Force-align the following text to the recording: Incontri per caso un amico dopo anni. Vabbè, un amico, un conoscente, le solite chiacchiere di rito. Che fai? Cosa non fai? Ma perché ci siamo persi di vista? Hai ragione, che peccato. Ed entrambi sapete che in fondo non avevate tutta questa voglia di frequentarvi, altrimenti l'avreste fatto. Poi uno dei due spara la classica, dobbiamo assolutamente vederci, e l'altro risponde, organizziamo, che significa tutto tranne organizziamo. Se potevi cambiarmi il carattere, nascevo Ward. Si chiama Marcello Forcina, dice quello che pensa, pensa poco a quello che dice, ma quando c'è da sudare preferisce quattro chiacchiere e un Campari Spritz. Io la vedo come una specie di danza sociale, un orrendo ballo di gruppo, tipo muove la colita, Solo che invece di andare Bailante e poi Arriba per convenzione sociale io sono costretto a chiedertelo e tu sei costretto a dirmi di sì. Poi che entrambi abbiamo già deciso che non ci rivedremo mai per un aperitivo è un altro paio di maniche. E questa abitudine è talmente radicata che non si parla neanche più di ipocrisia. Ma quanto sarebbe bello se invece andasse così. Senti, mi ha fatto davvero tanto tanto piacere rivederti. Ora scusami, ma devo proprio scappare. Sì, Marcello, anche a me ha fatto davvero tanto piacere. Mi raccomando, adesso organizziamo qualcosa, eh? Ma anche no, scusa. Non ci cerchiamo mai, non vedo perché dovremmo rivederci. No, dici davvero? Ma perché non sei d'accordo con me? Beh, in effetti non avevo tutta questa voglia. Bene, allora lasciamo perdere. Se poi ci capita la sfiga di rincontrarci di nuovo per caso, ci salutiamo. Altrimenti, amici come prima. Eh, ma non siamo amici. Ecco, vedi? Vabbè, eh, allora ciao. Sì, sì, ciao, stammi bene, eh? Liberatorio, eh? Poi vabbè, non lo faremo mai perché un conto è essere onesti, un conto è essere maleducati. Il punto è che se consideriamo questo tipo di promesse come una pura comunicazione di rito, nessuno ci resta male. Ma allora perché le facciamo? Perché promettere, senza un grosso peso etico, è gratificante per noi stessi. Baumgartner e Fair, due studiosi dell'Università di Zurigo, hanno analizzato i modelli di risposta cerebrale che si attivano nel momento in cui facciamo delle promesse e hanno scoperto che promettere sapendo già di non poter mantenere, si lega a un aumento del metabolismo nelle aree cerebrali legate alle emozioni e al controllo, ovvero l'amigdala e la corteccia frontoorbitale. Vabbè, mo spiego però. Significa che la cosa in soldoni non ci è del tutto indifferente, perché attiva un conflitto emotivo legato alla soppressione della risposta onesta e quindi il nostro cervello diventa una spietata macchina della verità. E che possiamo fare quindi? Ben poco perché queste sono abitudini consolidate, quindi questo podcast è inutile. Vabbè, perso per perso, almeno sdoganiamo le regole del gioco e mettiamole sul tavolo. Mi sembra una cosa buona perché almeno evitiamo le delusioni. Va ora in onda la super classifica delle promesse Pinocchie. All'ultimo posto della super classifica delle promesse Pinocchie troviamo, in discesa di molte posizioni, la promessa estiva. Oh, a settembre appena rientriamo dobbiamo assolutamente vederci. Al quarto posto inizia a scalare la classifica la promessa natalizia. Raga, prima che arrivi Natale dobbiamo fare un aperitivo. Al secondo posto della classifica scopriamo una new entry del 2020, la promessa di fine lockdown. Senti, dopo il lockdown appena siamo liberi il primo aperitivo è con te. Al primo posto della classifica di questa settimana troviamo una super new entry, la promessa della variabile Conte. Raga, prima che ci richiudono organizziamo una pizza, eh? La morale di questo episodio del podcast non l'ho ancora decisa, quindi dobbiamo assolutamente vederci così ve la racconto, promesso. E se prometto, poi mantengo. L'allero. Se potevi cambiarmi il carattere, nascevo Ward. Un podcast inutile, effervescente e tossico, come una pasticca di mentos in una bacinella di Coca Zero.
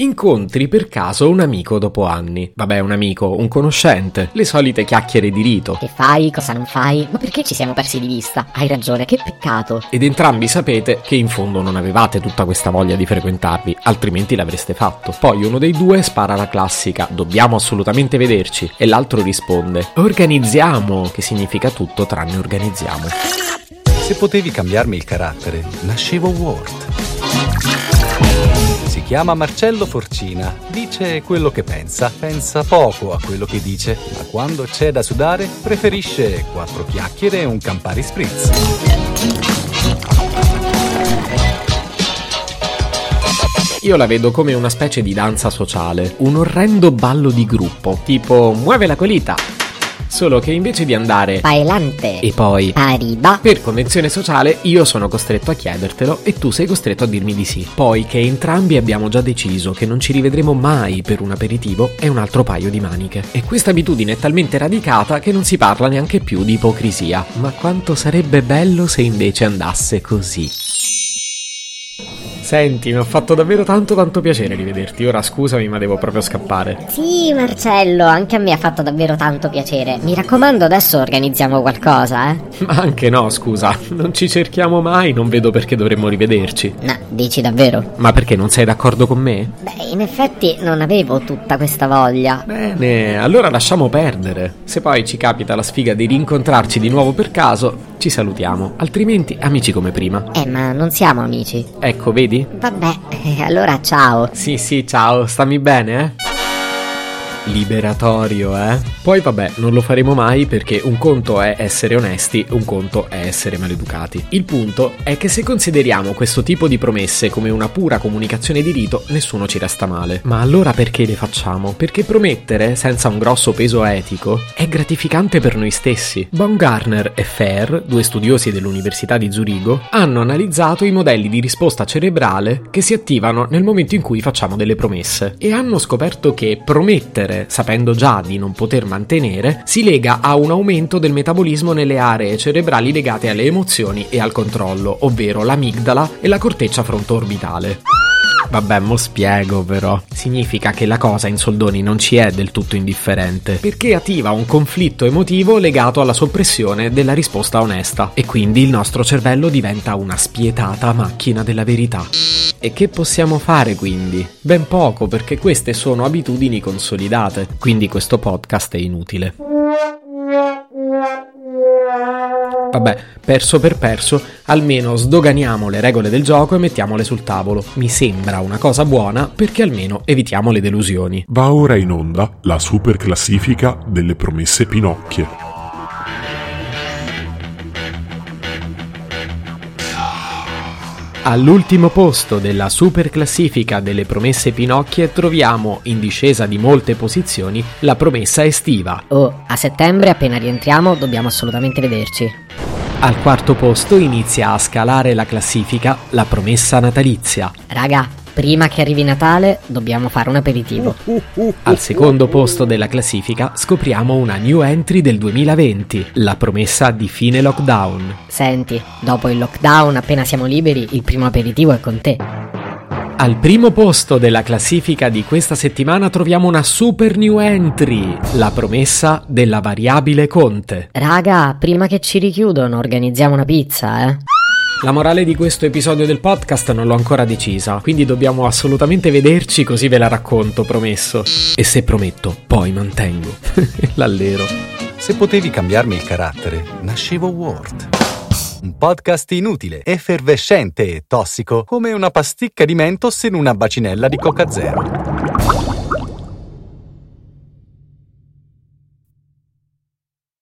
Incontri 0.00 0.68
per 0.68 0.88
caso 0.88 1.28
un 1.28 1.40
amico 1.40 1.80
dopo 1.80 2.06
anni. 2.06 2.52
Vabbè, 2.54 2.78
un 2.78 2.92
amico, 2.92 3.34
un 3.36 3.48
conoscente, 3.48 4.28
le 4.30 4.44
solite 4.44 4.84
chiacchiere 4.84 5.30
di 5.30 5.42
rito. 5.42 5.76
Che 5.80 5.90
fai? 5.92 6.30
Cosa 6.30 6.52
non 6.52 6.66
fai? 6.66 7.04
Ma 7.10 7.18
perché 7.18 7.42
ci 7.42 7.52
siamo 7.52 7.72
persi 7.72 7.98
di 7.98 8.06
vista? 8.06 8.46
Hai 8.52 8.68
ragione, 8.68 9.04
che 9.06 9.18
peccato. 9.20 9.82
Ed 9.90 10.04
entrambi 10.04 10.46
sapete 10.46 11.00
che 11.02 11.16
in 11.16 11.26
fondo 11.26 11.62
non 11.62 11.74
avevate 11.74 12.20
tutta 12.20 12.44
questa 12.44 12.70
voglia 12.70 12.94
di 12.94 13.06
frequentarvi, 13.06 13.76
altrimenti 13.82 14.36
l'avreste 14.36 14.72
fatto. 14.72 15.12
Poi 15.18 15.42
uno 15.42 15.58
dei 15.58 15.72
due 15.72 16.00
spara 16.02 16.36
la 16.36 16.48
classica, 16.48 17.08
dobbiamo 17.10 17.56
assolutamente 17.56 18.18
vederci, 18.18 18.70
e 18.76 18.86
l'altro 18.86 19.20
risponde, 19.20 19.84
organizziamo, 19.96 21.10
che 21.12 21.22
significa 21.22 21.70
tutto 21.70 22.06
tranne 22.06 22.36
organizziamo. 22.36 23.08
Se 23.82 24.14
potevi 24.14 24.52
cambiarmi 24.52 24.94
il 24.94 25.02
carattere, 25.02 25.66
nascevo 25.80 26.28
Ward. 26.28 27.17
Si 28.86 29.02
chiama 29.02 29.34
Marcello 29.34 29.86
Forcina, 29.86 30.54
dice 30.68 31.22
quello 31.22 31.50
che 31.50 31.62
pensa, 31.62 32.12
pensa 32.16 32.62
poco 32.64 33.12
a 33.12 33.18
quello 33.24 33.46
che 33.46 33.60
dice, 33.60 33.96
ma 34.16 34.24
quando 34.24 34.64
c'è 34.64 34.92
da 34.92 35.02
sudare 35.02 35.48
preferisce 35.62 36.44
quattro 36.52 36.84
chiacchiere 36.84 37.40
e 37.40 37.44
un 37.44 37.58
Campari 37.58 38.02
Spritz. 38.02 38.50
Io 43.82 43.96
la 43.96 44.06
vedo 44.06 44.30
come 44.32 44.54
una 44.54 44.68
specie 44.68 45.02
di 45.02 45.14
danza 45.14 45.50
sociale, 45.50 46.16
un 46.18 46.36
orrendo 46.36 46.90
ballo 46.90 47.30
di 47.30 47.46
gruppo, 47.46 48.00
tipo 48.04 48.52
muove 48.52 48.86
la 48.86 48.96
colita, 48.96 49.36
Solo 50.08 50.40
che 50.40 50.52
invece 50.52 50.84
di 50.84 50.94
andare 50.94 51.40
Bailante 51.40 52.20
e 52.20 52.32
poi 52.34 52.72
Arriba 52.74 53.38
per 53.40 53.60
convenzione 53.60 54.08
sociale 54.08 54.58
io 54.62 54.84
sono 54.84 55.08
costretto 55.08 55.50
a 55.50 55.54
chiedertelo 55.54 56.20
e 56.22 56.32
tu 56.32 56.50
sei 56.50 56.66
costretto 56.66 57.04
a 57.04 57.06
dirmi 57.06 57.34
di 57.34 57.44
sì. 57.44 57.66
Poi 57.72 58.06
che 58.06 58.18
entrambi 58.18 58.76
abbiamo 58.76 59.08
già 59.08 59.20
deciso 59.20 59.72
che 59.72 59.86
non 59.86 60.00
ci 60.00 60.12
rivedremo 60.12 60.54
mai 60.54 61.02
per 61.02 61.20
un 61.20 61.30
aperitivo 61.30 61.92
è 61.98 62.08
un 62.08 62.18
altro 62.18 62.42
paio 62.42 62.70
di 62.70 62.80
maniche. 62.80 63.22
E 63.32 63.42
questa 63.42 63.70
abitudine 63.70 64.12
è 64.12 64.16
talmente 64.16 64.58
radicata 64.58 65.20
che 65.20 65.32
non 65.32 65.44
si 65.44 65.56
parla 65.56 65.88
neanche 65.88 66.20
più 66.20 66.42
di 66.42 66.54
ipocrisia. 66.54 67.24
Ma 67.40 67.50
quanto 67.50 67.94
sarebbe 67.94 68.42
bello 68.42 68.86
se 68.86 69.02
invece 69.02 69.44
andasse 69.44 70.00
così. 70.00 70.67
Senti, 72.48 72.92
mi 72.92 72.96
ha 72.96 73.04
fatto 73.04 73.34
davvero 73.34 73.62
tanto 73.62 73.94
tanto 73.94 74.22
piacere 74.22 74.54
rivederti. 74.54 75.04
Ora 75.04 75.20
scusami, 75.20 75.68
ma 75.68 75.76
devo 75.76 75.98
proprio 75.98 76.22
scappare. 76.22 76.86
Sì, 76.88 77.30
Marcello, 77.34 78.06
anche 78.06 78.36
a 78.36 78.38
me 78.38 78.52
ha 78.52 78.56
fatto 78.56 78.80
davvero 78.80 79.16
tanto 79.16 79.50
piacere. 79.50 79.98
Mi 80.00 80.14
raccomando, 80.14 80.64
adesso 80.64 80.96
organizziamo 80.96 81.60
qualcosa, 81.60 82.30
eh? 82.30 82.38
Ma 82.64 82.76
anche 82.76 83.10
no, 83.10 83.28
scusa. 83.28 83.76
Non 83.90 84.14
ci 84.14 84.30
cerchiamo 84.30 84.80
mai, 84.80 85.12
non 85.12 85.28
vedo 85.28 85.50
perché 85.50 85.76
dovremmo 85.76 86.08
rivederci. 86.08 86.72
No, 86.80 86.96
dici 87.10 87.42
davvero? 87.42 87.92
Ma 87.96 88.14
perché 88.14 88.34
non 88.34 88.48
sei 88.48 88.64
d'accordo 88.64 89.06
con 89.06 89.18
me? 89.18 89.50
Beh, 89.60 89.84
in 89.90 90.00
effetti 90.00 90.56
non 90.60 90.80
avevo 90.80 91.18
tutta 91.18 91.58
questa 91.58 91.86
voglia. 91.86 92.44
Bene, 92.46 93.18
allora 93.18 93.50
lasciamo 93.50 93.90
perdere. 93.90 94.54
Se 94.64 94.80
poi 94.80 95.04
ci 95.04 95.18
capita 95.18 95.54
la 95.54 95.62
sfiga 95.62 95.92
di 95.92 96.06
rincontrarci 96.06 96.80
di 96.80 96.88
nuovo 96.88 97.12
per 97.12 97.30
caso, 97.30 97.96
ci 97.98 98.10
salutiamo. 98.10 98.74
Altrimenti, 98.76 99.36
amici 99.40 99.72
come 99.72 99.90
prima. 99.90 100.30
Eh, 100.32 100.46
ma 100.46 100.72
non 100.72 100.90
siamo 100.90 101.20
amici. 101.22 101.64
Ecco, 101.78 102.12
vedi? 102.12 102.46
Vabbè, 102.50 102.96
eh, 103.24 103.42
allora 103.42 103.80
ciao. 103.80 104.28
Sì, 104.32 104.56
sì, 104.56 104.86
ciao, 104.86 105.26
stammi 105.26 105.58
bene, 105.58 106.14
eh? 106.16 106.27
Liberatorio, 107.50 108.56
eh? 108.56 108.78
Poi 109.02 109.20
vabbè, 109.20 109.52
non 109.56 109.72
lo 109.72 109.80
faremo 109.80 110.14
mai 110.14 110.46
perché 110.46 110.80
un 110.84 110.98
conto 110.98 111.40
è 111.40 111.54
essere 111.58 111.96
onesti, 111.96 112.44
un 112.50 112.64
conto 112.64 113.08
è 113.08 113.26
essere 113.26 113.58
maleducati. 113.58 114.26
Il 114.30 114.44
punto 114.44 114.94
è 115.02 115.16
che 115.16 115.28
se 115.28 115.42
consideriamo 115.42 116.12
questo 116.12 116.42
tipo 116.42 116.68
di 116.68 116.78
promesse 116.78 117.30
come 117.30 117.50
una 117.50 117.68
pura 117.68 117.98
comunicazione 117.98 118.62
di 118.62 118.70
rito, 118.70 119.04
nessuno 119.08 119.46
ci 119.46 119.58
resta 119.58 119.86
male. 119.86 120.20
Ma 120.24 120.40
allora 120.40 120.72
perché 120.72 121.04
le 121.06 121.14
facciamo? 121.14 121.72
Perché 121.72 122.04
promettere, 122.04 122.76
senza 122.76 123.08
un 123.08 123.18
grosso 123.18 123.52
peso 123.52 123.84
etico, 123.84 124.40
è 124.54 124.68
gratificante 124.68 125.40
per 125.40 125.56
noi 125.56 125.70
stessi. 125.70 126.26
Baumgartner 126.30 127.12
e 127.14 127.24
Fair, 127.24 127.82
due 127.86 128.02
studiosi 128.02 128.52
dell'Università 128.52 129.18
di 129.18 129.30
Zurigo, 129.30 129.82
hanno 129.90 130.20
analizzato 130.20 130.84
i 130.84 130.90
modelli 130.90 131.28
di 131.28 131.40
risposta 131.40 131.84
cerebrale 131.84 132.62
che 132.70 132.80
si 132.80 132.94
attivano 132.94 133.46
nel 133.50 133.62
momento 133.62 133.94
in 133.94 134.02
cui 134.02 134.20
facciamo 134.20 134.56
delle 134.56 134.74
promesse 134.74 135.34
e 135.38 135.52
hanno 135.52 135.78
scoperto 135.78 136.34
che 136.34 136.60
promettere 136.64 137.37
sapendo 137.48 137.92
già 137.92 138.22
di 138.24 138.38
non 138.38 138.52
poter 138.52 138.84
mantenere, 138.84 139.62
si 139.64 139.84
lega 139.84 140.18
a 140.20 140.34
un 140.34 140.50
aumento 140.50 140.98
del 140.98 141.12
metabolismo 141.12 141.72
nelle 141.72 141.98
aree 141.98 142.36
cerebrali 142.36 142.92
legate 142.92 143.28
alle 143.28 143.44
emozioni 143.44 144.06
e 144.08 144.20
al 144.20 144.32
controllo, 144.32 144.98
ovvero 145.00 145.42
l'amigdala 145.42 146.10
e 146.20 146.28
la 146.28 146.38
corteccia 146.38 146.82
frontoorbitale. 146.82 147.97
Vabbè, 148.50 148.78
mo 148.80 148.96
spiego 148.96 149.62
però. 149.62 150.00
Significa 150.10 150.70
che 150.70 150.86
la 150.86 150.96
cosa 150.96 151.28
in 151.28 151.36
soldoni 151.36 151.82
non 151.82 151.98
ci 151.98 152.16
è 152.16 152.30
del 152.30 152.50
tutto 152.50 152.76
indifferente, 152.76 153.54
perché 153.54 153.94
attiva 153.94 154.30
un 154.30 154.46
conflitto 154.46 155.04
emotivo 155.04 155.58
legato 155.58 156.00
alla 156.00 156.14
soppressione 156.14 156.90
della 156.90 157.12
risposta 157.12 157.60
onesta 157.60 158.12
e 158.14 158.24
quindi 158.24 158.62
il 158.62 158.70
nostro 158.70 159.04
cervello 159.04 159.48
diventa 159.48 159.94
una 159.96 160.16
spietata 160.16 160.92
macchina 160.92 161.42
della 161.42 161.64
verità. 161.64 162.06
E 162.58 162.72
che 162.72 162.88
possiamo 162.88 163.38
fare 163.38 163.74
quindi? 163.74 164.26
Ben 164.40 164.66
poco 164.66 165.06
perché 165.06 165.38
queste 165.38 165.74
sono 165.74 166.04
abitudini 166.04 166.60
consolidate, 166.60 167.46
quindi 167.58 167.88
questo 167.88 168.18
podcast 168.18 168.74
è 168.74 168.78
inutile. 168.78 169.57
Vabbè, 172.70 172.98
perso 173.24 173.60
per 173.60 173.76
perso, 173.76 174.20
almeno 174.44 174.96
sdoganiamo 174.96 175.68
le 175.68 175.80
regole 175.80 176.10
del 176.10 176.22
gioco 176.22 176.54
e 176.54 176.58
mettiamole 176.58 177.04
sul 177.04 177.22
tavolo. 177.22 177.64
Mi 177.74 177.88
sembra 177.88 178.40
una 178.40 178.58
cosa 178.58 178.84
buona 178.84 179.30
perché 179.34 179.62
almeno 179.62 180.02
evitiamo 180.04 180.50
le 180.50 180.60
delusioni. 180.60 181.24
Va 181.28 181.52
ora 181.52 181.76
in 181.76 181.90
onda 181.90 182.38
la 182.42 182.58
super 182.58 182.96
classifica 182.96 183.78
delle 183.86 184.14
promesse 184.14 184.66
Pinocchie. 184.66 185.47
All'ultimo 191.28 191.90
posto 191.90 192.38
della 192.38 192.70
super 192.70 193.10
classifica 193.10 193.80
delle 193.80 194.06
promesse 194.06 194.50
Pinocchie 194.52 195.12
troviamo, 195.12 195.80
in 195.82 196.00
discesa 196.00 196.46
di 196.46 196.56
molte 196.56 196.94
posizioni, 196.94 197.62
la 197.80 197.96
promessa 197.96 198.46
estiva. 198.46 199.02
Oh, 199.08 199.42
a 199.46 199.54
settembre 199.54 200.08
appena 200.08 200.38
rientriamo 200.38 200.94
dobbiamo 200.94 201.28
assolutamente 201.28 201.82
vederci. 201.82 202.26
Al 203.00 203.20
quarto 203.20 203.54
posto 203.54 203.96
inizia 203.96 204.52
a 204.52 204.58
scalare 204.58 205.12
la 205.12 205.26
classifica 205.26 205.98
la 206.10 206.24
promessa 206.24 206.80
natalizia. 206.80 207.52
Raga, 207.66 208.08
prima 208.38 208.68
che 208.68 208.82
arrivi 208.82 209.02
Natale 209.02 209.58
dobbiamo 209.66 210.08
fare 210.08 210.28
un 210.28 210.36
aperitivo. 210.36 210.94
Al 211.64 211.76
secondo 211.80 212.28
posto 212.28 212.64
della 212.64 212.86
classifica 212.86 213.50
scopriamo 213.56 214.14
una 214.14 214.36
new 214.36 214.62
entry 214.62 215.00
del 215.00 215.18
2020, 215.18 216.06
la 216.14 216.36
promessa 216.36 216.92
di 216.92 217.08
fine 217.08 217.40
lockdown. 217.40 218.14
Senti, 218.28 218.80
dopo 219.00 219.28
il 219.28 219.38
lockdown 219.38 219.96
appena 219.96 220.24
siamo 220.24 220.44
liberi 220.44 220.86
il 220.92 221.02
primo 221.02 221.26
aperitivo 221.26 221.72
è 221.72 221.80
con 221.80 222.00
te. 222.00 222.16
Al 223.16 223.38
primo 223.38 223.72
posto 223.72 224.18
della 224.18 224.44
classifica 224.44 225.08
di 225.08 225.24
questa 225.24 225.56
settimana 225.56 226.08
troviamo 226.08 226.46
una 226.46 226.62
super 226.62 227.16
new 227.16 227.40
entry, 227.40 228.16
la 228.34 228.52
promessa 228.52 229.24
della 229.26 229.58
variabile 229.58 230.28
Conte. 230.28 230.90
Raga, 230.92 231.56
prima 231.58 231.88
che 231.88 231.98
ci 231.98 232.20
richiudono 232.20 232.78
organizziamo 232.78 233.34
una 233.34 233.44
pizza, 233.44 234.08
eh? 234.08 234.16
La 234.82 234.92
morale 234.92 235.24
di 235.24 235.34
questo 235.34 235.66
episodio 235.66 236.06
del 236.06 236.20
podcast 236.20 236.70
non 236.70 236.86
l'ho 236.86 236.94
ancora 236.94 237.24
decisa, 237.24 237.80
quindi 237.82 238.04
dobbiamo 238.04 238.46
assolutamente 238.46 239.10
vederci 239.10 239.64
così 239.64 239.88
ve 239.88 239.98
la 239.98 240.06
racconto, 240.06 240.62
promesso. 240.62 241.24
E 241.56 241.64
se 241.64 241.82
prometto, 241.82 242.36
poi 242.46 242.70
mantengo. 242.70 243.28
L'allero. 243.94 244.44
Se 244.96 245.16
potevi 245.16 245.50
cambiarmi 245.50 245.96
il 245.96 246.04
carattere, 246.04 246.62
nascevo 246.82 247.26
Ward. 247.26 247.88
Un 248.62 248.78
podcast 248.78 249.32
inutile, 249.32 249.82
effervescente 249.84 250.94
e 250.94 251.04
tossico, 251.08 251.64
come 251.64 251.90
una 251.90 252.10
pasticca 252.10 252.64
di 252.64 252.76
mentos 252.76 253.20
in 253.24 253.34
una 253.34 253.54
bacinella 253.54 254.06
di 254.06 254.16
Coca 254.16 254.48
Zero. 254.48 255.07